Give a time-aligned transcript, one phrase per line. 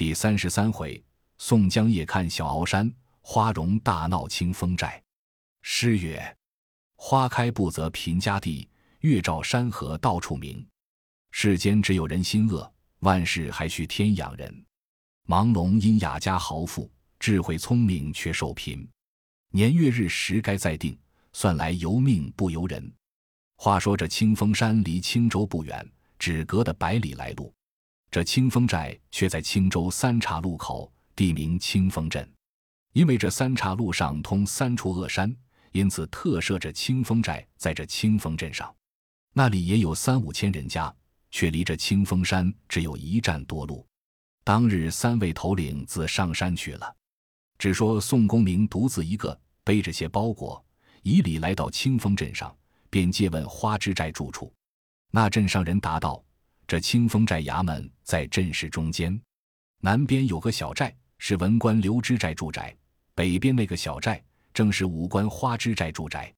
[0.00, 1.04] 第三十三回，
[1.36, 4.98] 宋江夜看小鳌山，花荣大闹清风寨。
[5.60, 6.38] 诗曰
[6.96, 8.66] ：“花开不择贫家地，
[9.00, 10.66] 月照山河到处明。
[11.32, 14.64] 世间只有人心恶，万事还需天养人。
[15.26, 18.88] 盲聋因雅家豪富，智慧聪明却受贫。
[19.50, 20.98] 年月日时该再定，
[21.34, 22.90] 算来由命不由人。”
[23.60, 25.86] 话说这清风山离青州不远，
[26.18, 27.52] 只隔的百里来路。
[28.10, 32.28] 这清风寨却在青州三岔路口，地名清风镇。
[32.92, 35.32] 因为这三岔路上通三处恶山，
[35.70, 38.74] 因此特设这清风寨在这清风镇上。
[39.32, 40.92] 那里也有三五千人家，
[41.30, 43.86] 却离这清风山只有一站多路。
[44.42, 46.96] 当日三位头领自上山去了，
[47.58, 50.64] 只说宋公明独自一个背着些包裹，
[51.04, 52.52] 以礼来到清风镇上，
[52.90, 54.52] 便借问花枝寨住处。
[55.12, 56.20] 那镇上人答道。
[56.70, 59.20] 这清风寨衙门在镇市中间，
[59.80, 62.72] 南边有个小寨是文官刘知寨住宅，
[63.12, 64.22] 北边那个小寨
[64.54, 66.32] 正是武官花枝寨住宅。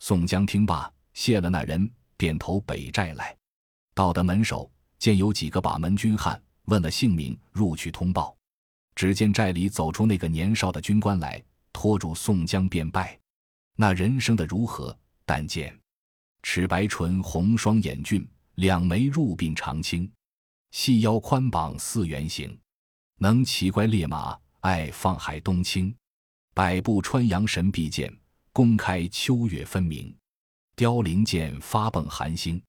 [0.00, 3.32] 宋江听罢，谢了那人，便投北寨来。
[3.94, 8.36] 到的门首，见有几个把门军汉，问了姓名，入去通报。
[8.96, 11.40] 只见寨里走出那个年少的军官来，
[11.72, 13.16] 拖住宋江便拜。
[13.76, 14.98] 那人生的如何？
[15.24, 15.72] 但见
[16.42, 18.28] 齿白唇，红双眼，俊。
[18.58, 20.10] 两眉入鬓长青，
[20.72, 22.58] 细腰宽膀似圆形，
[23.18, 25.94] 能骑乖烈马，爱放海东倾。
[26.54, 28.12] 百步穿杨神臂剑，
[28.52, 30.12] 公开秋月分明。
[30.74, 32.60] 凋零剑发迸寒星，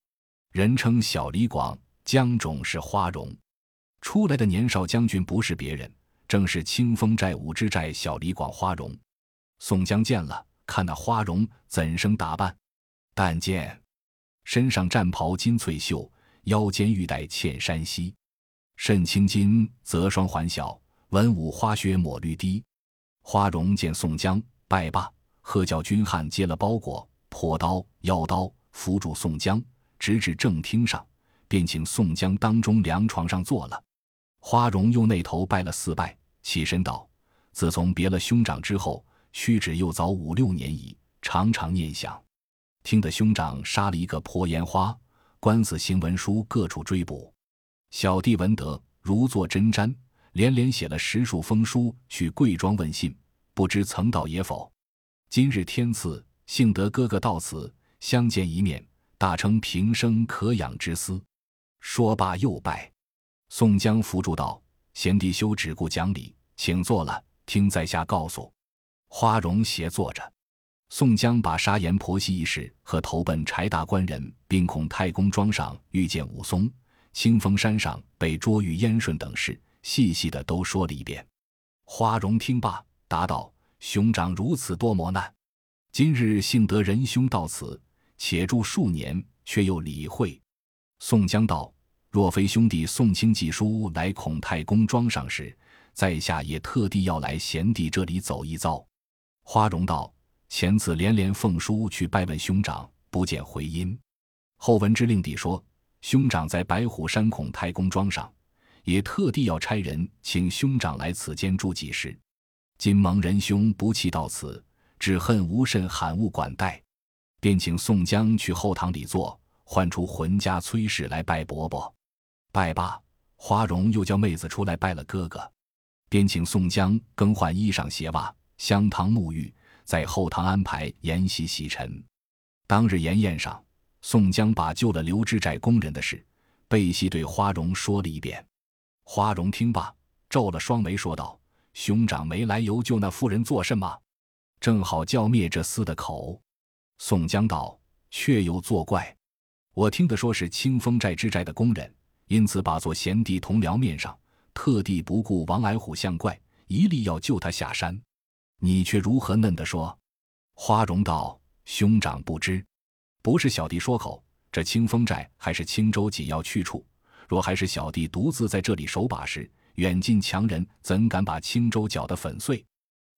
[0.51, 3.35] 人称小李广，江种是花荣。
[4.01, 5.91] 出来的年少将军不是别人，
[6.27, 8.95] 正是清风寨五之寨小李广花荣。
[9.57, 12.55] 宋江见了，看那花荣怎生打扮？
[13.15, 13.81] 但见。
[14.43, 16.11] 身上战袍金翠绣，
[16.43, 18.15] 腰间玉带嵌山溪，
[18.77, 22.63] 甚青金泽双环小，文武花靴抹绿堤。
[23.21, 29.61] 花荣见宋江，拜罢，喝叫军汉接了包裹，破刀腰刀扶住宋江，
[29.99, 31.05] 直至正厅上，
[31.47, 33.83] 便请宋江当中凉床上坐了。
[34.39, 37.07] 花荣又那头拜了四拜，起身道
[37.51, 42.19] ：“自从别了兄长之后，屈指又早五六年矣，常常念想。”
[42.83, 44.97] 听得兄长杀了一个破烟花，
[45.39, 47.33] 官司行文书各处追捕，
[47.91, 49.93] 小弟闻得如坐针毡，
[50.33, 53.15] 连连写了十数封书去贵庄问信，
[53.53, 54.71] 不知曾到也否？
[55.29, 58.83] 今日天赐，幸得哥哥到此相见一面，
[59.17, 61.21] 大称平生可养之思。
[61.79, 62.91] 说罢又拜。
[63.49, 64.61] 宋江扶住道
[64.93, 68.51] ：“贤弟休只顾讲理，请坐了，听在下告诉。”
[69.09, 70.33] 花荣斜坐着。
[70.89, 76.69] 宋江把杀阎婆惜一事和投奔柴大官人，并孔太公庄上遇见武松、
[77.13, 81.25] 清风山上被捉遇燕顺等事，细细的都说了一遍。
[81.85, 85.31] 花荣听罢，答道：“兄长如此多磨难，
[85.91, 87.79] 今日幸得仁兄到此，
[88.17, 90.41] 且住数年，却又理会。”
[90.99, 91.71] 宋江道
[92.09, 95.55] ：“若非兄弟宋清寄书来孔太公庄上时，
[95.93, 98.83] 在下也特地要来贤弟这里走一遭。”
[99.45, 100.11] 花荣道。
[100.49, 103.97] 前次连连奉书去拜问兄长，不见回音。
[104.57, 105.63] 后闻知令弟说，
[106.01, 108.29] 兄长在白虎山孔太公庄上，
[108.83, 112.17] 也特地要差人请兄长来此间住几时。
[112.79, 114.61] 今蒙仁兄不弃到此，
[114.97, 116.81] 只恨无甚罕物管待，
[117.39, 121.93] 便请宋江去后堂里坐，唤出浑家崔氏来拜伯伯。
[122.51, 122.99] 拜罢，
[123.35, 125.39] 花荣又叫妹子出来拜了哥哥，
[126.09, 129.53] 便请宋江更换衣裳鞋袜，香堂沐浴。
[129.89, 132.03] 在后堂安排筵席洗尘。
[132.67, 133.59] 当日筵宴上，
[134.03, 136.23] 宋江把救了刘知寨工人的事，
[136.67, 138.45] 背细对花荣说了一遍。
[139.03, 139.91] 花荣听罢，
[140.29, 141.39] 皱了双眉，说道
[141.73, 143.99] ：“兄长没来由救那妇人做甚么？
[144.59, 146.39] 正好叫灭这厮的口。”
[146.99, 147.75] 宋江道
[148.11, 149.17] ：“确有作怪。
[149.73, 151.91] 我听得说是清风寨之寨的工人，
[152.27, 154.15] 因此把做贤弟同僚面上，
[154.53, 157.99] 特地不顾王矮虎像怪，一力要救他下山。”
[158.59, 159.97] 你却如何嫩的说？
[160.53, 162.63] 花荣道：“兄长不知，
[163.21, 164.21] 不是小弟说口。
[164.51, 166.85] 这清风寨还是青州紧要去处，
[167.27, 172.65] 若还是小弟独自在这里守把时，远近强人怎敢把青州搅得粉碎？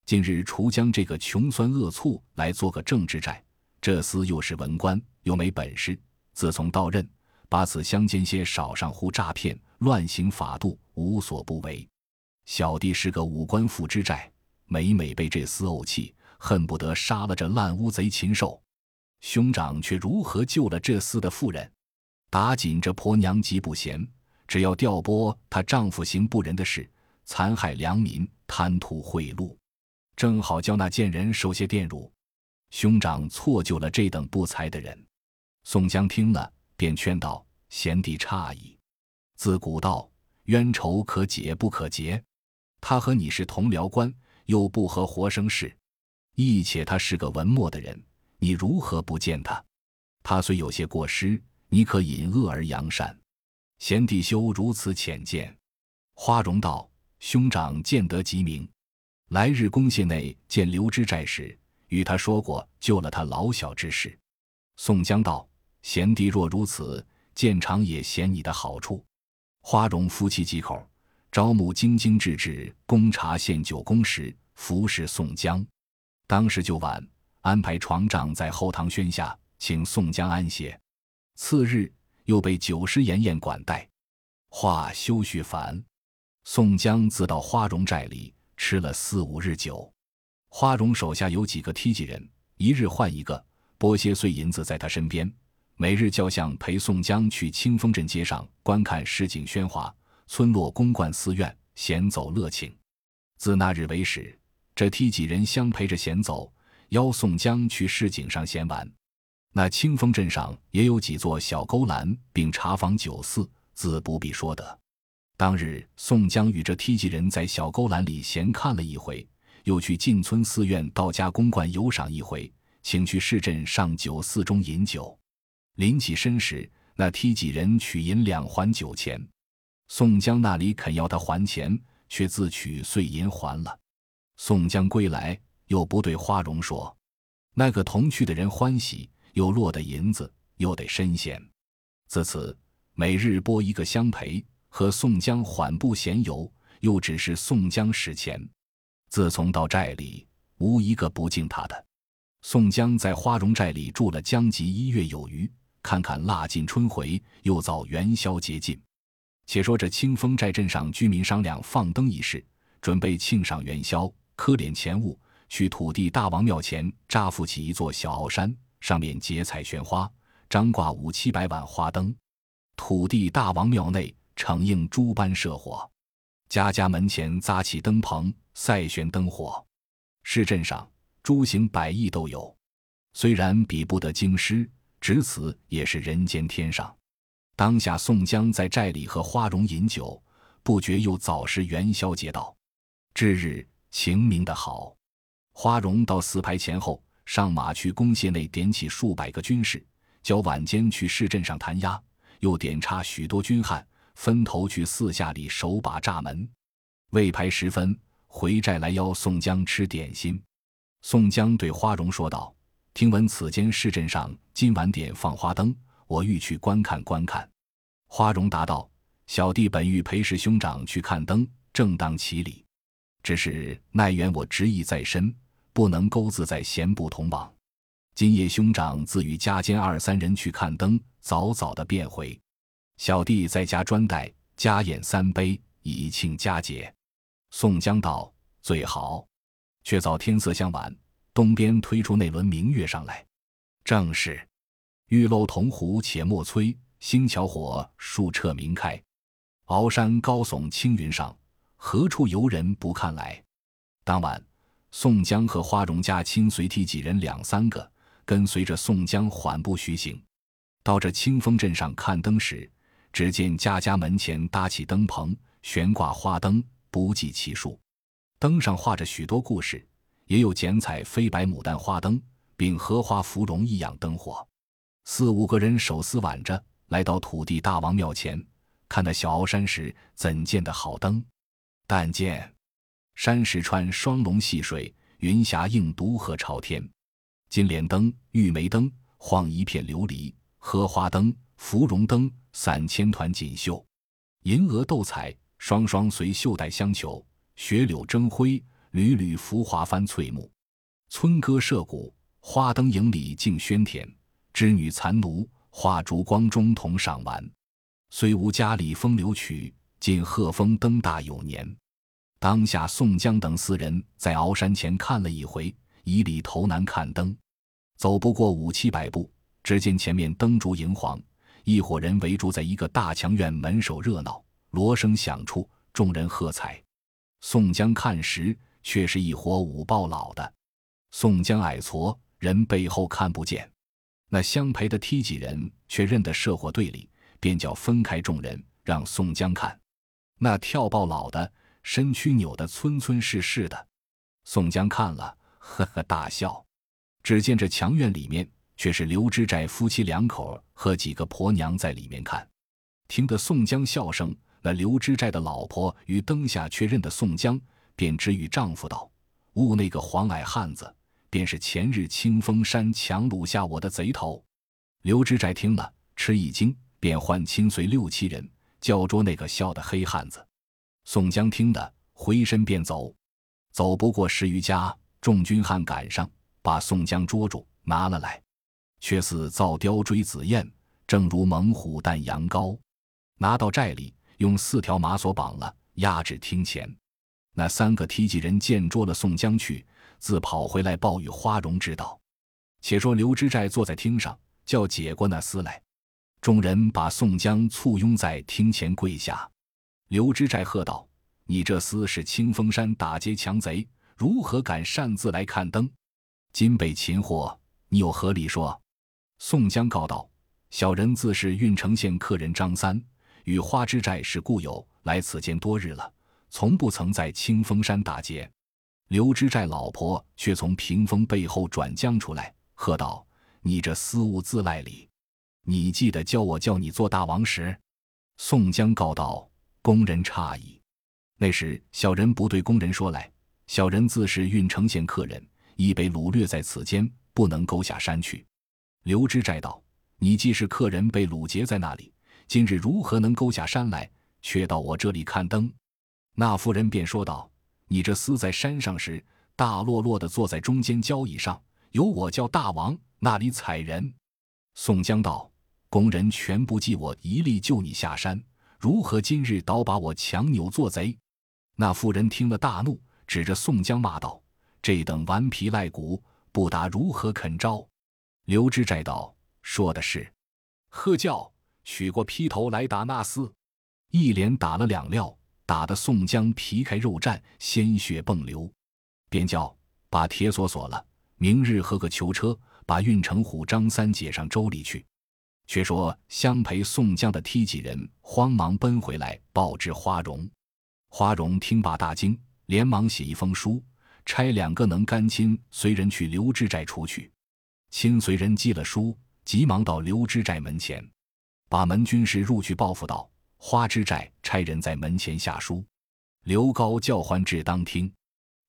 [0.05, 3.43] 今日除将这个穷酸恶醋来做个政治寨，
[3.81, 5.99] 这厮又是文官，又没本事。
[6.33, 7.09] 自从到任，
[7.49, 11.87] 把此乡间些少上乎诈骗、乱行法度，无所不为。
[12.45, 14.30] 小弟是个武官副之寨。”
[14.71, 18.63] 每每被这厮怄气，恨不得杀了这烂乌贼禽兽。
[19.19, 21.69] 兄长却如何救了这厮的妇人？
[22.29, 24.07] 打紧这婆娘极不贤，
[24.47, 26.89] 只要调拨她丈夫行不仁的事，
[27.25, 29.53] 残害良民，贪图贿赂，
[30.15, 32.09] 正好叫那贱人受些玷辱。
[32.69, 34.97] 兄长错救了这等不才的人。
[35.65, 38.77] 宋江听了，便劝道：“贤弟诧异，
[39.35, 40.09] 自古道
[40.43, 42.23] 冤仇可解不可结。
[42.79, 44.11] 他和你是同僚官，
[44.45, 45.75] 又不合活生事。
[46.35, 48.01] 亦且他是个文墨的人，
[48.39, 49.63] 你如何不见他？
[50.23, 53.17] 他虽有些过失，你可引恶而扬善。
[53.79, 55.55] 贤弟休如此浅见。”
[56.15, 56.89] 花荣道
[57.19, 58.67] ：“兄长见得极明。
[59.29, 64.17] 来日公谢内见刘知寨时，与他说过救了他老小之事。”
[64.77, 65.47] 宋江道。
[65.83, 67.03] 贤弟若如此，
[67.33, 69.03] 见长也嫌你的好处。
[69.61, 70.87] 花荣夫妻几口，
[71.31, 75.65] 招募精精致致供茶献酒公时，服侍宋江。
[76.27, 77.01] 当时就晚，
[77.39, 80.77] 安排床帐在后堂轩下，请宋江安歇。
[81.35, 81.89] 次日
[82.25, 83.87] 又被酒师严宴管待。
[84.49, 85.81] 话休叙烦。
[86.43, 89.89] 宋江自到花荣寨里吃了四五日酒。
[90.49, 93.41] 花荣手下有几个梯级人，一日换一个，
[93.77, 95.31] 拨些碎银子在他身边。
[95.77, 99.95] 每日叫相陪宋江去清风镇街上观看市井喧哗，
[100.33, 102.73] 村落公馆寺院闲走乐庆。
[103.37, 104.39] 自那日为始，
[104.73, 106.49] 这梯几人相陪着闲走，
[106.87, 108.89] 邀宋江去市井上闲玩。
[109.51, 114.79] 那清风镇上也有几座小勾栏，并茶坊酒肆，自不必说的。
[115.35, 119.27] 当日宋江与这梯几人在小勾栏里闲看了一回，
[119.65, 122.49] 又去进村寺院道家公馆游赏一回，
[122.83, 125.13] 请去市镇上酒肆中饮酒。
[125.75, 129.21] 临起身时，那梯几人取银两还酒钱，
[129.93, 131.77] 宋江那里肯要他还钱，
[132.07, 133.77] 却自取碎银还了。
[134.37, 136.95] 宋江归来，又不对花荣说，
[137.53, 141.45] 那个同去的人欢喜，又落得银子，又得身闲。
[142.07, 142.57] 自此
[142.93, 146.49] 每日拨一个相陪，和宋江缓步闲游，
[146.79, 148.41] 又只是宋江使钱。
[149.09, 150.25] 自从到寨里，
[150.59, 151.85] 无一个不敬他的。
[152.43, 155.51] 宋江在花荣寨里住了将及一月有余。
[155.83, 158.81] 看看腊尽春回，又遭元宵节近。
[159.51, 162.41] 且说这清风寨镇上居民商量放灯一事，
[162.79, 165.19] 准备庆上元宵，磕敛钱物，
[165.49, 170.09] 去土地大王庙前扎富起一座小鳌山，上面结彩悬花，
[170.49, 172.15] 张挂五七百碗花灯。
[172.77, 175.85] 土地大王庙内成映诸般社火，
[176.47, 179.61] 家家门前扎起灯棚，赛旋灯火。
[180.23, 180.89] 市镇上
[181.23, 182.55] 诸行百艺都有，
[183.15, 184.65] 虽然比不得京师。
[185.01, 186.95] 只此也是人间天上。
[187.61, 190.19] 当下宋江在寨里和花荣饮酒，
[190.63, 192.51] 不觉又早时元宵节到。
[193.13, 194.95] 至日晴明的好，
[195.53, 199.85] 花荣到四排前后上马去公廨内点起数百个军士，
[200.23, 202.01] 叫晚间去市镇上弹压，
[202.39, 206.49] 又点插许多军汉，分头去四下里守把栅门。
[207.11, 210.41] 未排时分，回寨来邀宋江吃点心。
[211.03, 212.51] 宋江对花荣说道。
[212.95, 215.75] 听闻此间市镇上今晚点放花灯，
[216.07, 217.47] 我欲去观看观看。
[218.13, 218.91] 花荣答道
[219.25, 222.61] ：“小弟本欲陪师兄长去看灯，正当其理。
[223.23, 225.33] 只是奈缘我执意在身，
[225.71, 227.49] 不能勾自在闲步同往。
[228.13, 232.37] 今夜兄长自与家间二三人去看灯，早早的便回。
[232.97, 236.93] 小弟在家专待，家宴三杯，以庆佳节。”
[237.51, 238.29] 宋江道
[238.61, 239.25] ：“最好，
[239.85, 240.93] 却早天色将晚。”
[241.33, 243.25] 东边推出那轮明月上来，
[243.85, 244.45] 正是
[245.07, 249.01] 玉漏铜壶且莫催，星桥火树彻明开。
[249.65, 251.35] 鳌山高耸青云上，
[251.75, 253.43] 何处游人不看来？
[254.03, 254.41] 当晚，
[254.91, 257.91] 宋江和花荣家亲随替几人两三个，
[258.23, 260.21] 跟随着宋江缓步徐行。
[260.83, 262.71] 到这清风镇上看灯时，
[263.11, 267.79] 只见家家门前搭起灯棚，悬挂花灯，不计其数。
[268.37, 269.85] 灯上画着许多故事。
[270.27, 272.21] 也有剪彩飞白牡丹花灯，
[272.55, 274.47] 并荷花芙蓉一样灯火。
[275.03, 278.45] 四五个人手撕挽着，来到土地大王庙前，
[278.89, 281.23] 看那小鳌山时，怎见得好灯？
[281.87, 282.53] 但见
[283.15, 286.85] 山石穿双龙戏水，云霞映独鹤朝天。
[287.49, 293.85] 金莲灯、玉梅灯晃一片琉璃，荷花灯、芙蓉灯散千团锦绣，
[294.43, 298.61] 银蛾斗彩，双双随袖带相求，雪柳争辉。
[298.91, 300.51] 缕缕浮华翻翠幕，
[301.07, 304.05] 村歌社鼓，花灯影里竞喧天。
[304.51, 307.43] 织女残奴画烛光中同赏玩，
[308.09, 311.75] 虽无家里风流曲，尽鹤峰灯大有年。
[312.39, 315.73] 当下宋江等四人在鳌山前看了一回，
[316.03, 317.35] 以里头南看灯，
[317.97, 319.31] 走不过五七百步，
[319.63, 321.19] 只见前面灯烛荧黄，
[321.63, 326.81] 一伙人围住在一个大墙院门首热闹，锣声响处，众人喝彩。
[327.41, 330.53] 宋江看时，却是一伙五豹老的。
[331.11, 333.71] 宋江矮矬，人背后看不见。
[334.33, 337.09] 那相陪的梯几人却认得社火队里，
[337.41, 339.77] 便叫分开众人，让宋江看。
[340.39, 341.51] 那跳豹老的
[341.83, 343.87] 身躯扭得村村是是的。
[344.45, 346.65] 宋江看了，呵呵大笑。
[347.21, 352.47] 只见这墙院里面，却是刘知寨夫妻两口和几个婆娘在里面看。
[353.09, 357.59] 听得宋江笑声，那刘知寨的老婆于灯下却认得宋江，
[357.97, 359.11] 便直与丈夫道
[359.55, 360.95] ：“误那个黄矮汉子，
[361.31, 364.43] 便是前日清风山强掳下我的贼头。”
[365.01, 368.47] 刘知寨听了，吃一惊，便唤亲随六七人，
[368.79, 370.45] 叫捉那个笑的黑汉子。
[371.05, 373.11] 宋江听得，回身便走，
[373.71, 376.29] 走不过十余家，众军汉赶上。
[376.63, 378.39] 把宋江捉住，拿了来，
[378.99, 380.71] 却似造雕追紫燕，
[381.07, 382.77] 正如猛虎啖羊羔。
[383.39, 386.87] 拿到寨里，用四条马索绑了，押至厅前。
[387.55, 389.83] 那三个梯骑人见捉了宋江去，
[390.21, 392.17] 自跑回来报与花荣知道。
[392.79, 395.81] 且说刘知寨坐在厅上，叫解过那厮来。
[396.39, 399.49] 众人把宋江簇拥在厅前跪下。
[400.07, 401.07] 刘知寨喝道
[401.45, 405.89] ：“你这厮是清风山打劫强贼，如何敢擅自来看灯？”
[406.53, 407.59] 今被擒获，
[407.89, 408.79] 你有何理说？
[409.39, 410.29] 宋江告道
[410.69, 413.01] ：“小人自是郓城县客人张三，
[413.43, 416.11] 与花枝寨是故友，来此间多日了，
[416.49, 418.49] 从不曾在清风山打劫。”
[419.11, 423.27] 刘知寨老婆却从屏风背后转将出来，喝道
[423.59, 425.09] ：“你这私物自赖里！
[425.65, 427.77] 你记得教我叫你做大王时？”
[428.39, 429.45] 宋江告道
[429.83, 430.79] ：“工人诧异。
[431.37, 433.29] 那时小人不对工人说来，
[433.67, 438.45] 小人自是郓城县客人。”已被掳掠在此间，不能勾下山去。
[439.03, 439.83] 刘知寨道
[440.19, 442.13] ：“你既是客人，被掳劫在那里，
[442.47, 444.09] 今日如何能勾下山来，
[444.41, 445.69] 却到我这里看灯？”
[446.33, 447.51] 那妇人便说道
[447.91, 449.21] ：“你这厮在山上时，
[449.53, 454.13] 大落落的坐在中间交椅上，有我叫大王那里踩人。”
[454.75, 455.51] 宋江道
[455.91, 458.41] ：“工人全不计我一力救你下山，
[458.79, 461.19] 如何今日倒把我强扭做贼？”
[461.75, 464.41] 那妇人听了大怒，指着宋江骂道。
[464.81, 467.85] 这等顽皮赖骨，不打如何肯招？
[468.45, 470.31] 刘知寨道：“说的是。”
[470.87, 471.51] 喝叫，
[471.83, 473.51] 取过劈头来打那厮，
[474.11, 475.37] 一连打了两料，
[475.71, 478.69] 打得宋江皮开肉绽，鲜血迸流，
[479.29, 479.73] 便叫
[480.09, 481.05] 把铁锁锁了，
[481.37, 485.05] 明日喝个囚车，把运城虎张三解上州里去。
[485.67, 490.45] 却说相陪宋江的梯几人慌忙奔回来报知花荣，
[491.07, 493.81] 花荣听罢大惊，连忙写一封书。
[494.25, 497.31] 差两个能干亲随人去刘知寨出去，
[497.91, 501.01] 亲随人寄了书，急忙到刘知寨门前，
[501.69, 503.30] 把门军士入去报复道
[503.63, 505.85] ：“花知寨差人在门前下书。”
[506.45, 508.11] 刘高叫唤至当厅，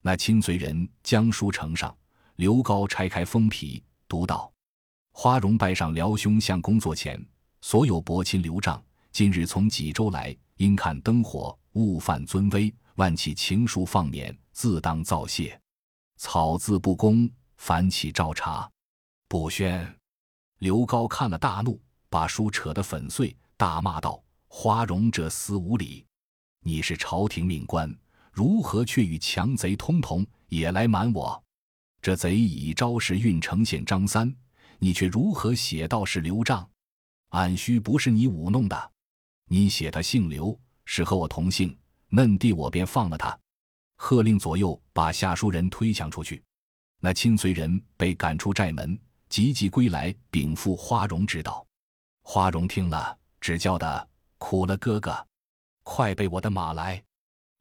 [0.03, 1.97] 那亲随人将书呈上，
[2.37, 4.53] 刘高拆开封皮，读道
[5.13, 7.19] ：“花荣拜上辽兄相公座前，
[7.63, 15.59] 所有伯亲刘丈，今日从济州来，因看灯火，误犯尊威，万起情书放免。”自当造谢，
[16.19, 18.71] 草字不公，反起照查，
[19.27, 19.99] 不宣。
[20.59, 21.81] 刘高看了大怒，
[22.11, 24.23] 把书扯得粉碎，大骂道
[24.55, 26.05] ：“花荣这厮无礼！
[26.61, 27.91] 你是朝廷命官，
[28.31, 31.43] 如何却与强贼通同，也来瞒我？
[32.03, 34.33] 这贼已招是郓城县张三，
[34.79, 36.69] 你却如何写道是刘丈？
[37.31, 38.93] 俺须不是你舞弄的，
[39.47, 41.75] 你写他姓刘，是和我同姓，
[42.11, 43.37] 嫩弟我便放了他。”
[43.97, 46.43] 喝令左右把下书人推墙出去，
[47.01, 51.67] 那亲随人被赶出寨门，急急归来禀赋花荣知道。
[52.23, 54.09] 花荣听了，只叫的
[54.45, 55.17] 苦了哥哥，
[55.85, 57.01] 快备我的马来。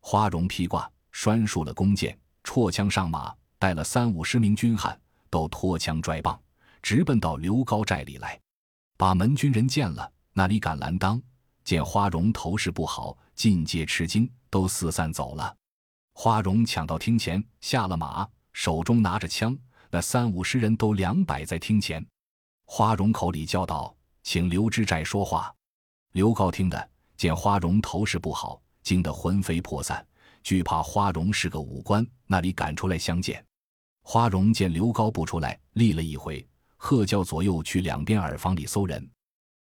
[0.01, 6.41] 花荣披挂，拴束了弓箭，绰枪上马，带了三五十名军汉，都脱枪拽棒，
[6.81, 8.37] 直奔到刘高寨里来。
[8.97, 11.21] 把门军人见了，那里敢拦当？
[11.63, 15.55] 见花荣头势不好，尽皆吃惊，都四散走了。
[16.13, 19.55] 花荣抢到厅前，下了马，手中拿着枪，
[19.91, 22.03] 那三五十人都两摆在厅前。
[22.65, 25.53] 花荣口里叫道：“请刘知寨说话。”
[26.13, 30.05] 刘高听的，见花荣头势不好，惊得魂飞魄散，
[30.43, 33.43] 惧怕花荣是个武官，那里赶出来相见。
[34.03, 39.09] 花荣见刘高不出来，立了一回，喝叫左右去两边耳房里搜人。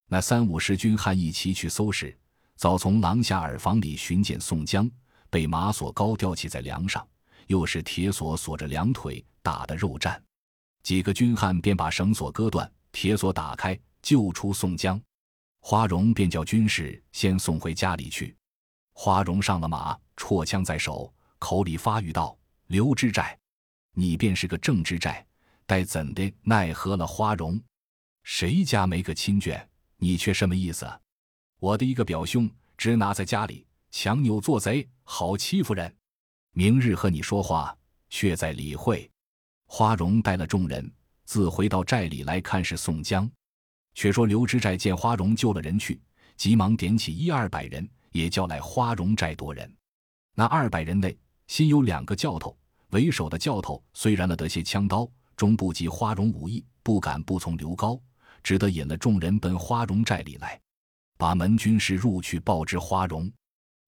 [0.09, 2.19] 那三五十军汉一齐去搜时，
[2.57, 4.91] 早从廊下耳房里寻见宋江。
[5.29, 7.07] 被马索高吊起在梁上，
[7.47, 10.21] 又是铁锁锁着两腿，打得肉绽。
[10.83, 15.01] 几个军汉便把绳索割断，铁锁打开，救出宋江。
[15.61, 18.37] 花荣便叫军士先送回家里去。
[18.93, 22.37] 花荣上了马，绰枪在手，口里发语道
[22.67, 23.39] ：“刘知寨，
[23.93, 25.25] 你便是个正知寨，
[25.67, 27.61] 待怎的奈何了花荣？
[28.25, 29.65] 谁家没个亲眷？
[29.97, 30.87] 你却什么意思？
[31.59, 35.95] 我的一个表兄，只拿在家里强扭做贼，好欺负人。
[36.53, 37.77] 明日和你说话，
[38.09, 39.09] 却在理会。”
[39.67, 40.93] 花荣带了众人，
[41.25, 43.31] 自回到寨里来看是宋江。
[44.01, 46.01] 却说刘知寨见花荣救了人去，
[46.35, 49.71] 急忙点起一二百人，也叫来花荣寨夺人。
[50.35, 51.15] 那二百人内，
[51.49, 52.57] 新有两个教头，
[52.93, 58.01] 为首的教头虽然了得些枪刀，终不及花荣武艺，不敢不从刘高，
[58.43, 60.59] 只得引了众人奔花荣寨里来，
[61.19, 63.31] 把门军士入去报知花荣。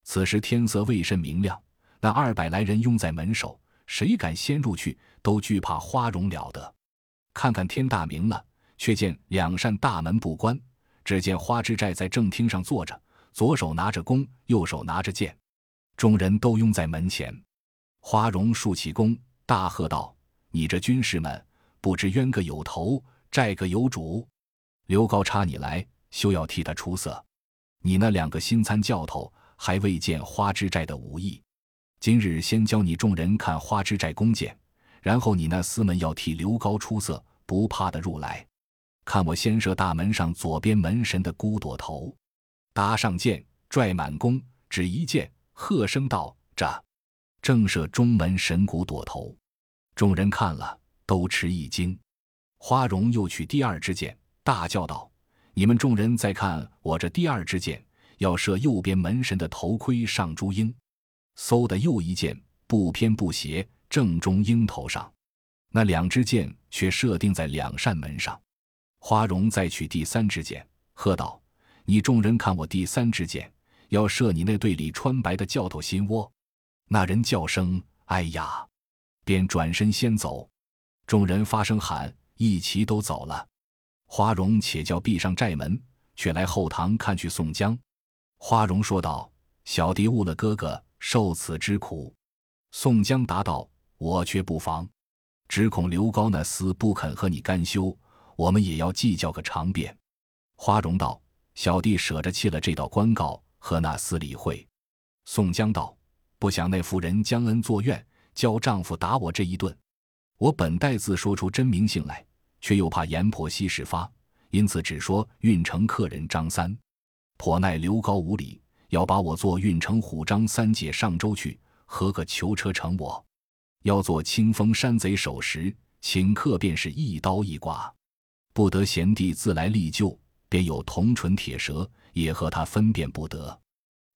[0.05, 1.59] 此时天色未甚明亮，
[2.03, 3.59] 那二百来人拥在门首。
[3.87, 6.75] 谁敢先入去，都惧怕花荣了得。
[7.33, 8.45] 看看天大明了，
[8.83, 10.61] 却见两扇大门不关。
[11.05, 13.01] 只见花之寨在正厅上坐着，
[13.33, 15.37] 左手拿着弓，右手拿着剑。
[15.97, 17.33] 众人都拥在门前。
[18.01, 20.13] 花荣竖起弓，大喝道
[20.51, 21.47] ：“你这军士们，
[21.81, 24.27] 不知冤个有头，债个有主。
[24.87, 27.25] 刘高差你来，休要替他出色。
[27.83, 31.41] 你那两个新参教头，还未见花之寨的武艺。”
[32.01, 34.59] 今日先教你众人看花之寨弓箭，
[35.01, 38.45] 然后你那厮们要替刘高出色，不怕的入来。
[39.05, 42.15] 看我先射大门上左边门神的孤朵头，
[42.73, 44.41] 搭上箭，拽满弓，
[44.71, 46.85] 只一箭，喝声道：“这
[47.41, 49.37] 正射中门神骨朵头。”
[49.95, 51.99] 众人看了，都吃一惊。
[52.59, 55.11] 花荣又取第二支箭，大叫道
[55.53, 57.85] ：“你们众人再看我这第二支箭，
[58.19, 60.73] 要射右边门神的头盔上朱缨。”
[61.37, 65.13] 嗖的又一箭，不偏不斜，正中鹰头上。
[65.71, 68.41] 那两支箭却设定在两扇门上。
[69.05, 71.43] 花荣再取第三支箭，喝道
[71.85, 73.53] ：“你众人看我第三支箭，
[73.89, 76.31] 要射你那队里穿白的教头心窝。”
[76.87, 78.65] 那人叫声：“哎呀！”
[79.27, 80.49] 便转身先走。
[81.05, 83.45] 众人发声喊，一齐都走了。
[84.07, 85.83] 花荣且叫闭上寨门，
[86.15, 87.77] 却来后堂看去宋江。
[88.39, 89.29] 花荣说道
[89.67, 92.15] ：“小弟误了哥哥。”受此之苦，
[92.71, 94.89] 宋江答道：“我却不防，
[95.49, 97.99] 只恐刘高那厮不肯和你干休，
[98.43, 99.97] 我们也要计较个长便。”
[100.59, 101.21] 花荣道
[101.55, 104.67] ：“小弟舍着弃了这道官告，和那厮理会。”
[105.27, 105.97] 宋江道
[106.41, 109.73] ：“不想那妇人将恩作怨，教丈夫打我这一顿。
[110.39, 112.25] 我本待自说出真名姓来，
[112.61, 114.11] 却又怕阎婆惜事发，
[114.51, 116.77] 因此只说运城客人张三。
[117.37, 118.61] 颇奈刘高无礼。”
[118.93, 123.25] 要把我做运城虎张三姐上州去，何个囚车成我？
[123.85, 127.91] 要做清风山贼首时，请客便是一刀一剐，
[128.53, 133.61] 不得贤弟自来力救，便有铜唇铁舌，也和他分辨不得。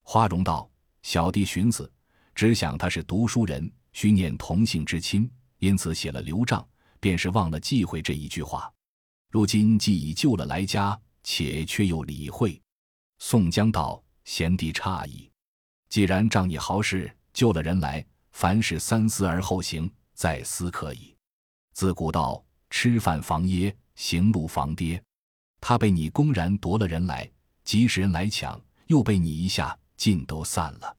[0.03, 0.69] 花荣道
[1.03, 1.91] ：“小弟寻思，
[2.33, 6.67] 只想他是读书人，须念同姓之亲，因此写了刘账，
[6.99, 8.71] 便是忘了忌讳这一句话。
[9.29, 12.61] 如今既已救了来家，且却又理会。”
[13.19, 14.03] 宋江道。
[14.27, 15.31] 贤弟诧异，
[15.87, 21.15] 既然仗你豪士救了人来，凡事三思而后行，再思可以。
[21.71, 25.03] 自古道吃饭防噎，行路防跌。
[25.59, 27.29] 他被你公然夺了人来，
[27.65, 30.95] 即使人来抢，又被你一下，尽都散了。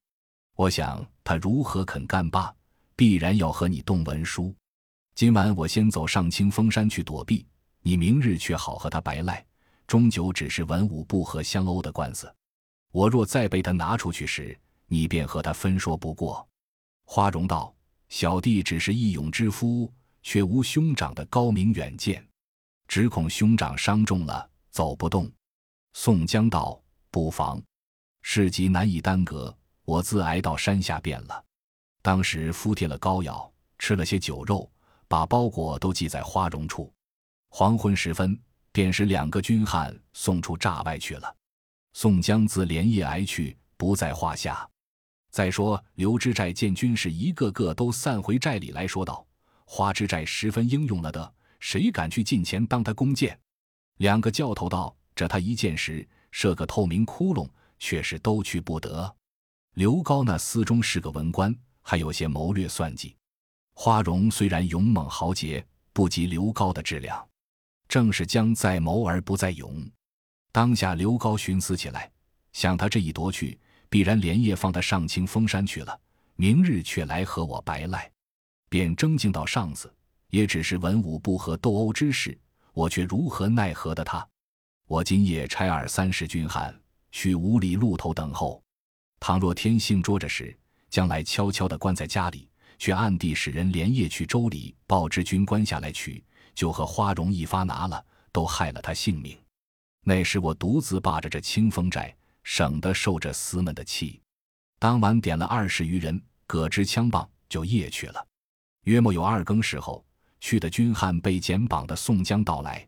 [0.55, 2.53] 我想他如何肯干罢？
[2.95, 4.53] 必然要和你动文书。
[5.15, 7.47] 今晚我先走上清风山去躲避，
[7.81, 9.43] 你明日却好和他白赖，
[9.87, 12.31] 终究只是文武不和相殴的官司。
[12.91, 14.57] 我若再被他拿出去时，
[14.87, 16.45] 你便和他分说不过。
[17.05, 17.73] 花荣道
[18.09, 22.27] ：“小弟只是义勇之夫，却无兄长的高明远见，
[22.89, 25.31] 只恐兄长伤重了，走不动。”
[25.93, 27.61] 宋江道：“不妨，
[28.23, 31.45] 事急难以耽搁，我自挨到山下便了。
[32.01, 34.69] 当时敷贴了膏药，吃了些酒肉，
[35.07, 36.91] 把包裹都系在花荣处。
[37.49, 38.37] 黄昏时分，
[38.71, 41.35] 便使两个军汉送出栅外去了。”
[41.93, 44.67] 宋江自连夜挨去，不在话下。
[45.31, 49.23] 再说刘知寨见军士一个个都散回寨里来说道
[49.65, 53.39] ：“花之寨十分英勇了的，谁敢去近前当他弓箭？”
[53.97, 59.15] 两个教头道：“这他一箭时射个透明窟窿，却是都去不得。”
[59.75, 63.15] 刘高那厮中是个文官，还有些谋略算计。
[63.73, 67.25] 花荣虽然勇猛豪杰，不及刘高的质量，
[67.87, 69.89] 正是将在谋而不在勇。
[70.51, 72.11] 当下刘高寻思起来，
[72.51, 73.57] 想他这一夺去，
[73.89, 75.97] 必然连夜放他上清风山去了，
[76.35, 78.11] 明日却来和我白赖，
[78.67, 79.93] 便争竞到上司，
[80.29, 82.37] 也只是文武不和斗殴之事，
[82.73, 84.27] 我却如何奈何的他？
[84.87, 86.73] 我今夜差二三十军汉
[87.11, 88.63] 去五里路头等候，
[89.19, 90.57] 倘若天性捉着时，
[90.89, 96.23] 将来悄悄地关在家里，却暗地使人连夜去州里报知军官下来取，
[96.55, 99.37] 就和花荣一发拿了，都害了他性命。
[100.03, 104.21] 那时我独自霸着这清风寨，省得受这厮们的气。
[104.79, 108.25] 当晚点了二十余人，各支枪棒，就夜去了。
[108.85, 110.03] 约莫有二更时候，
[110.39, 112.87] 去的军汉被剪绑的宋江到来，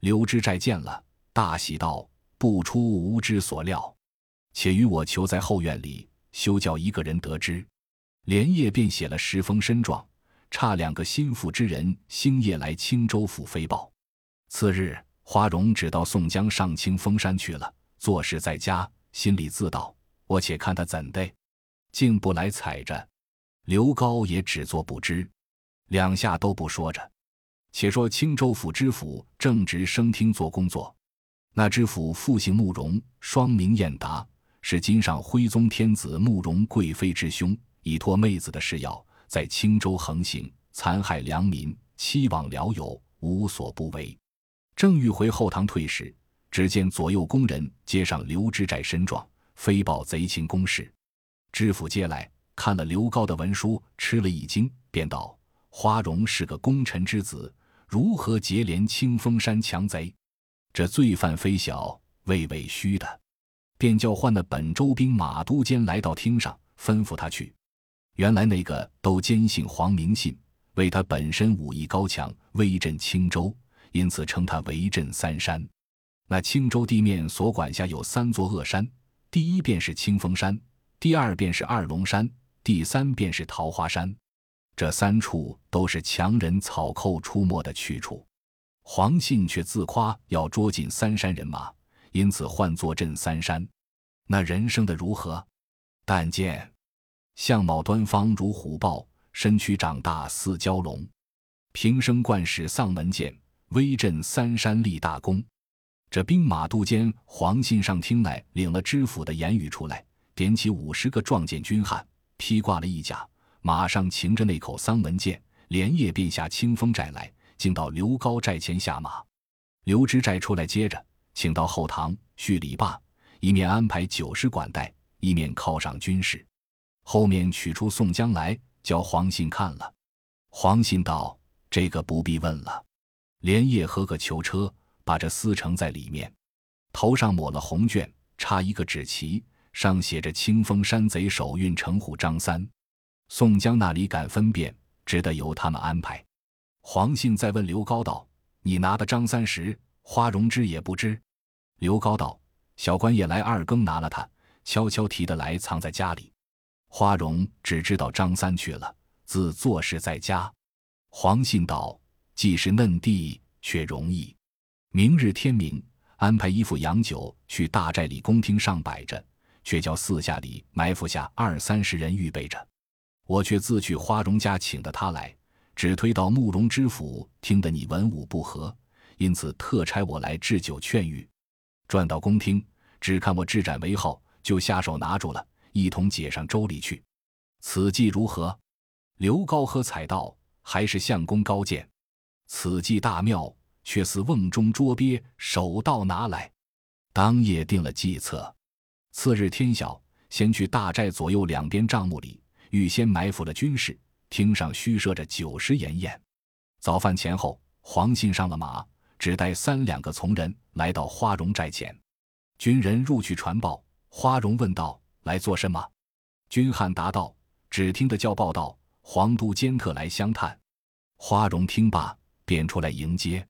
[0.00, 1.02] 刘知寨见了，
[1.32, 3.94] 大喜道：“不出吾之所料，
[4.52, 7.66] 且与我求在后院里，休叫一个人得知。”
[8.26, 10.02] 连夜便写了十封申状，
[10.50, 13.92] 差两个心腹之人星夜来青州府飞报。
[14.48, 19.94] 次日，花荣只到宋江上清风山去了，做事在家，心里自道
[20.26, 21.28] ：“我且看他怎的，
[21.92, 23.08] 竟不来踩着。”
[23.66, 25.28] 刘高也只做不知，
[25.88, 27.10] 两下都不说着。
[27.72, 30.94] 且说青州府知府正值升厅做工作，
[31.52, 34.24] 那知府复姓慕容，双名彦达，
[34.60, 44.16] 是今上徽宗天子慕容贵妃之兄，以托妹子的事要在青州横行，残害良民，欺罔僚友，无所不为。
[44.76, 46.14] 正欲回后堂退时，
[46.50, 50.92] 只见左右宫人接上刘知寨身状，飞报贼情公事。
[51.52, 52.30] 知府接来。
[52.56, 55.36] 看了刘高的文书，吃了一惊，便道
[55.76, 57.52] ：“花荣是个功臣之子，
[57.88, 60.14] 如何结连清风山强贼？
[60.72, 63.20] 这罪犯非小，未为虚的。”
[63.76, 67.52] 便叫唤了本州兵马都监来到厅上，吩咐他去。
[68.14, 70.38] 原来那个都坚信黄，明信，
[70.74, 73.52] 为他本身武艺高强，威震青州，
[73.90, 75.68] 因此称他为镇三山。
[76.28, 78.88] 那青州地面所管辖有三座恶山，
[79.28, 80.56] 第一便是清风山，
[81.00, 82.30] 第二便是二龙山。
[82.62, 84.14] 第三便是桃花山，
[84.76, 88.26] 这三处都是强人草寇出没的去处。
[88.82, 91.72] 黄信却自夸要捉尽三山人马，
[92.12, 93.66] 因此唤作镇三山。
[94.26, 95.44] 那人生的如何？
[96.04, 96.70] 但见
[97.36, 101.06] 相貌端方如虎豹，身躯长大似蛟龙，
[101.72, 103.34] 平生惯使丧门剑，
[103.70, 105.42] 威震三山立大功。
[106.10, 112.06] 这兵马都监黄信上厅来领了知府的言语出来，点起五十个壮健军汉。
[112.36, 113.26] 披挂了一甲，
[113.66, 119.24] 马上擎着那口丧门剑，连夜便下清风寨来，竟到刘高寨前下马。
[119.84, 123.00] 刘知寨出来接着，请到后堂叙礼罢，
[123.40, 126.46] 一面安排酒食管待，一面犒赏军士。
[127.04, 129.94] 后面取出宋江来，叫黄信看了。
[130.50, 131.34] 黄信道
[131.70, 132.84] ：“这个不必问了，
[133.38, 134.70] 连夜合个囚车，
[135.04, 136.30] 把这撕成在里面，
[136.92, 142.64] 头上抹了红绢，插一个纸旗。”上写着“清风山贼首运城虎张三”，
[143.36, 144.72] 宋江那里敢分辨，
[145.04, 146.24] 只得由他们安排。
[146.82, 148.24] 黄信再问刘高道
[148.62, 151.20] ：“你拿的张三十，花荣知也不知？”
[151.82, 152.38] 刘高道
[152.78, 154.24] ：“小官也来二更拿了他，
[154.62, 156.32] 悄悄提的来藏在家里。
[156.86, 158.94] 花荣只知道张三去了，
[159.24, 160.48] 自作事在家。”
[161.10, 161.98] 黄信道
[162.36, 164.32] ：“既是嫩弟，却容易。
[164.90, 165.84] 明日天明，
[166.18, 169.20] 安排一副洋酒去大寨里公厅上摆着。”
[169.64, 172.68] 却叫四下里埋伏下二三十人预备着，
[173.26, 175.34] 我却自去花荣家请的他来，
[175.74, 178.74] 只推到慕容知府听得你文武不和，
[179.16, 181.26] 因此特差我来置酒劝谕。
[181.88, 182.64] 转到宫厅，
[183.00, 187.02] 只看我置斩为号，就下手拿住了，一同解上州里去。
[187.60, 188.56] 此计如何？
[189.18, 191.88] 刘高和彩道还是相公高见。
[192.46, 196.50] 此计大妙，却似瓮中捉鳖，手到拿来。
[197.12, 198.54] 当夜定了计策。
[199.12, 202.42] 次日天晓，先去大寨左右两边帐幕里
[202.74, 203.96] 预先埋伏了军士，
[204.28, 206.20] 厅上虚设着酒食筵宴。
[206.80, 208.84] 早饭前后，黄信上了马，
[209.16, 211.96] 只带三两个从人来到花荣寨前。
[212.58, 215.88] 军人入去传报，花荣问道：“来做什么？”
[216.50, 217.32] 军汉答道
[217.70, 220.58] ：“只听得叫报道，黄都监特来相探。”
[221.16, 222.12] 花荣听罢，
[222.44, 223.46] 便出来迎接。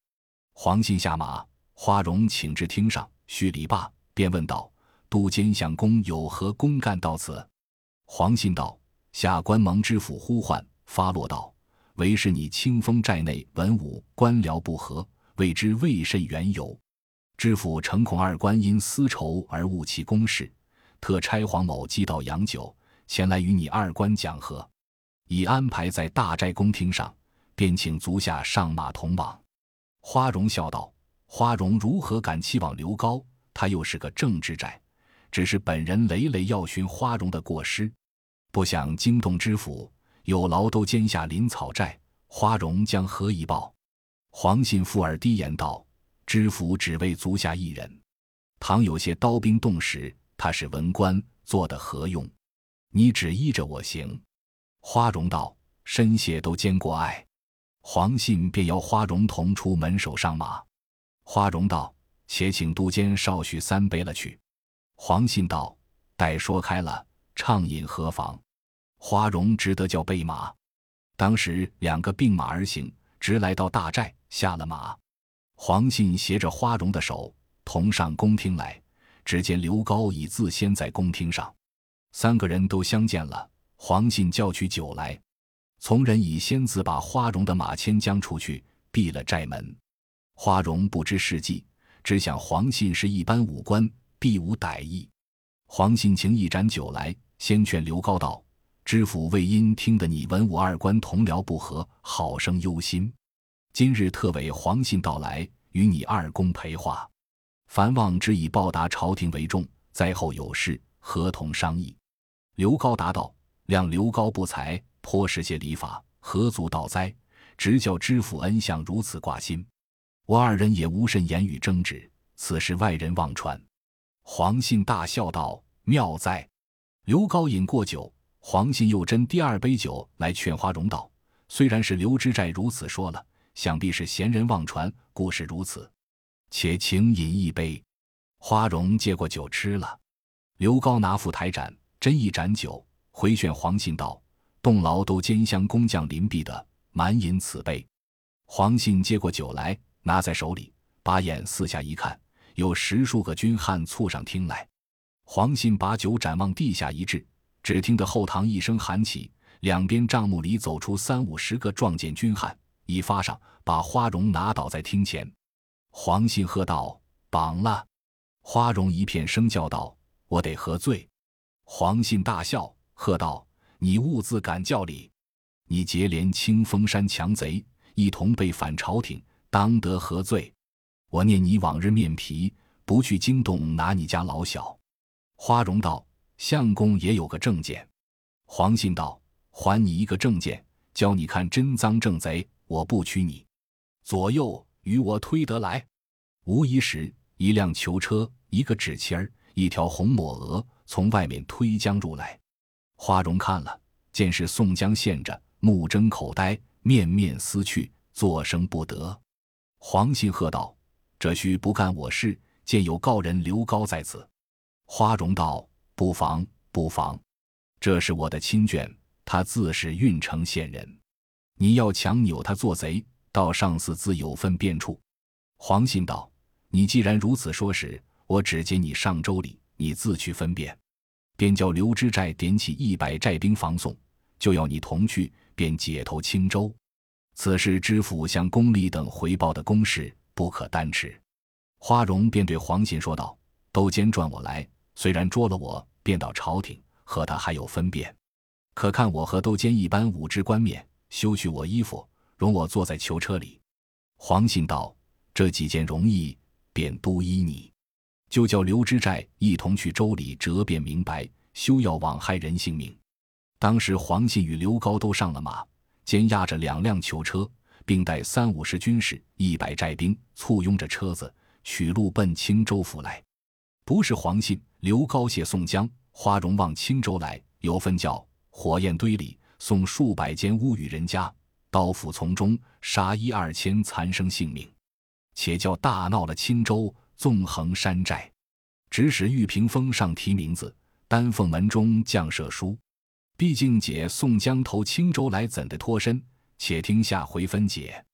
[0.53, 4.71] 黄信下马，花荣请至厅上叙礼罢，便问道。
[5.09, 7.49] 都监相公有何公干到此？
[8.05, 8.79] 黄信道
[9.15, 11.55] ：“下官蒙知府呼唤，发落道：
[11.95, 16.77] 唯是你清风寨内文武官僚不和，未知未甚缘由。
[17.37, 20.53] 知府诚恐二官因私仇而误其公事，
[21.01, 22.75] 特差黄某寄到洋酒
[23.07, 24.69] 前来与你二官讲和，
[25.29, 27.15] 已安排在大斋公厅上，
[27.55, 29.41] 便请足下上马同往。”
[30.03, 30.93] 花荣笑道
[31.27, 33.25] ：“花荣如何敢欺罔刘高？
[33.55, 34.81] 他又是个正直寨。”
[35.31, 37.93] 只是本人累累要寻花荣的过失，
[38.55, 43.75] 不想惊动知府，有劳都监下林草寨，花荣将何以报？
[44.31, 45.85] 黄信附耳低言道
[46.25, 48.01] ：“知府只为足下一人，
[48.61, 52.25] 倘有些刀兵动时，他是文官，做的何用？
[52.91, 54.23] 你只依着我行。”
[54.79, 57.27] 花荣道：“深谢都监过爱。”
[57.83, 60.63] 黄信便邀花荣同出门首上马。
[61.25, 61.93] 花荣道
[62.29, 64.39] ：“且请都监少许三杯了去。”
[64.95, 65.77] 黄信道
[66.15, 68.39] ：“待说开了，畅饮何妨？”
[68.99, 70.53] 花荣只得叫备马。
[71.17, 74.97] 当时两个并马而行，直来到大寨，下了马。
[75.57, 77.33] 黄信携着花荣的手，
[77.65, 78.81] 同上宫厅来。
[79.25, 81.51] 只见刘高已自先在宫厅上，
[82.13, 83.51] 三个人都相见了。
[83.77, 85.19] 黄信叫取酒来，
[85.79, 89.75] 从人已先自把花荣的马牵将出去，闭了寨门。
[90.35, 91.65] 花荣不知事迹，
[92.03, 95.09] 只想黄信是一般武官，必无歹意。
[95.77, 98.41] 黄信请一盏酒来，先劝刘高道
[98.87, 103.13] ：“知府魏因听得你文武二官同僚不和，好生忧心。
[103.73, 105.41] 今日特委黄信到来，
[105.73, 107.11] 与你二公陪话。
[107.67, 111.93] 凡望之以报答朝廷为重，灾后有事，合同商议。”
[112.55, 113.35] 刘高答道
[113.67, 117.13] ：“谅刘高不才，颇识些礼法，何足道哉？
[117.59, 119.67] 直教知府恩相如此挂心。
[120.25, 123.61] 我二人也无甚言语争执，此事外人望传。”
[124.23, 125.61] 黄信大笑道。
[125.87, 126.49] 妙哉！
[127.05, 131.11] 刘高饮过酒，黄信又斟第二杯酒来劝花荣道
[131.47, 135.91] ：“虽然是刘知寨如此说了，想必是闲人妄传，故事如此。
[136.51, 137.83] 且请饮一杯。”
[138.41, 140.01] 花荣接过酒吃了。
[140.57, 141.71] 刘高拿副台盏
[142.01, 144.19] 斟一盏酒，回劝黄信道
[144.63, 147.87] ：“洞牢都监乡工匠林壁的，满饮此杯。”
[148.49, 152.19] 黄信接过酒来，拿在手里，把眼四下一看，
[152.55, 154.67] 有十数个军汉簇上厅来。
[155.25, 157.27] 黄信把酒盏往地下一掷，
[157.63, 162.57] 只听得后堂一声喊起，两边帐幕里走出三五十个壮健军汉，
[162.87, 165.29] 一发上把花荣拿倒在厅前。
[165.91, 167.85] 黄信喝道：“绑了！”
[168.43, 169.97] 花荣一片声叫道
[170.29, 171.09] ：“我得喝醉。”
[171.65, 173.45] 黄信大笑，喝道
[173.81, 175.11] ：“你兀自敢叫理！
[175.67, 180.53] 你结连清风山强贼，一同被反朝廷，当得何罪？
[181.09, 182.53] 我念你往日面皮，
[182.85, 184.79] 不去惊动拿你家老小。”
[185.37, 186.07] 花荣道
[186.39, 187.87] ：“相公也有个证件。”
[188.47, 189.21] 黄信道
[189.51, 193.45] ：“还你一个证件，教你看真赃正贼，我不屈你。
[194.05, 195.85] 左右与我推得来。”
[196.45, 202.39] 无疑时，一辆囚车，一个纸旗儿，一条红抹额，从外面推将入来。
[202.97, 203.81] 花荣看了，
[204.13, 209.19] 见是宋江献着，目睁口呆，面面思去，作声不得。
[209.79, 210.77] 黄信喝道
[211.19, 214.27] ：“这须不干我事，见有告人刘高在此。”
[214.97, 217.19] 花荣道：“不妨，不妨，
[217.81, 218.89] 这是我的亲眷，
[219.25, 220.89] 他自是郓城县人。
[221.57, 224.97] 你要强扭他做贼，到上司自有分辨处。”
[225.59, 226.31] 黄信道
[226.71, 230.79] ：“你既然如此说时，我只接你上州里，你自去分辨。”
[231.37, 233.93] 便叫刘知寨点起一百寨兵防送，
[234.39, 236.73] 就要你同去，便解投青州。
[237.35, 241.21] 此事知府向宫里等回报的公事，不可单持。
[241.81, 243.37] 花荣便对黄信说道
[243.73, 248.15] ：“都监转我来。”虽然捉了我，便到朝廷和他还有分辨，
[248.75, 253.61] 可看我和都监一般武职冠冕，修去我衣服，容我坐在囚车里。
[254.17, 254.95] 黄信道
[255.35, 256.37] ：“这几件容易，
[256.73, 257.73] 便都依你。
[258.31, 262.97] 就叫刘知寨一同去州里折辩明白，休要枉害人性命。”
[263.59, 265.65] 当时黄信与刘高都上了马，
[266.05, 267.49] 兼押着两辆囚车，
[267.85, 273.23] 并带三五十军士、一百寨兵，簇拥着车子，取路奔青州府来。
[273.85, 274.61] 不是黄信。
[274.81, 281.33] 刘高谢宋江，花荣往青州来，有分教火焰堆里送数百间屋宇人家，
[281.71, 284.71] 刀斧丛中杀一二千残生性命，
[285.35, 288.31] 且叫大闹了青州纵横山寨，
[288.91, 290.75] 指使玉屏风上题名字，
[291.09, 292.77] 丹凤门中降赦书。
[293.37, 296.23] 毕竟解宋江投青州来，怎的脱身？
[296.59, 298.05] 且听下回分解。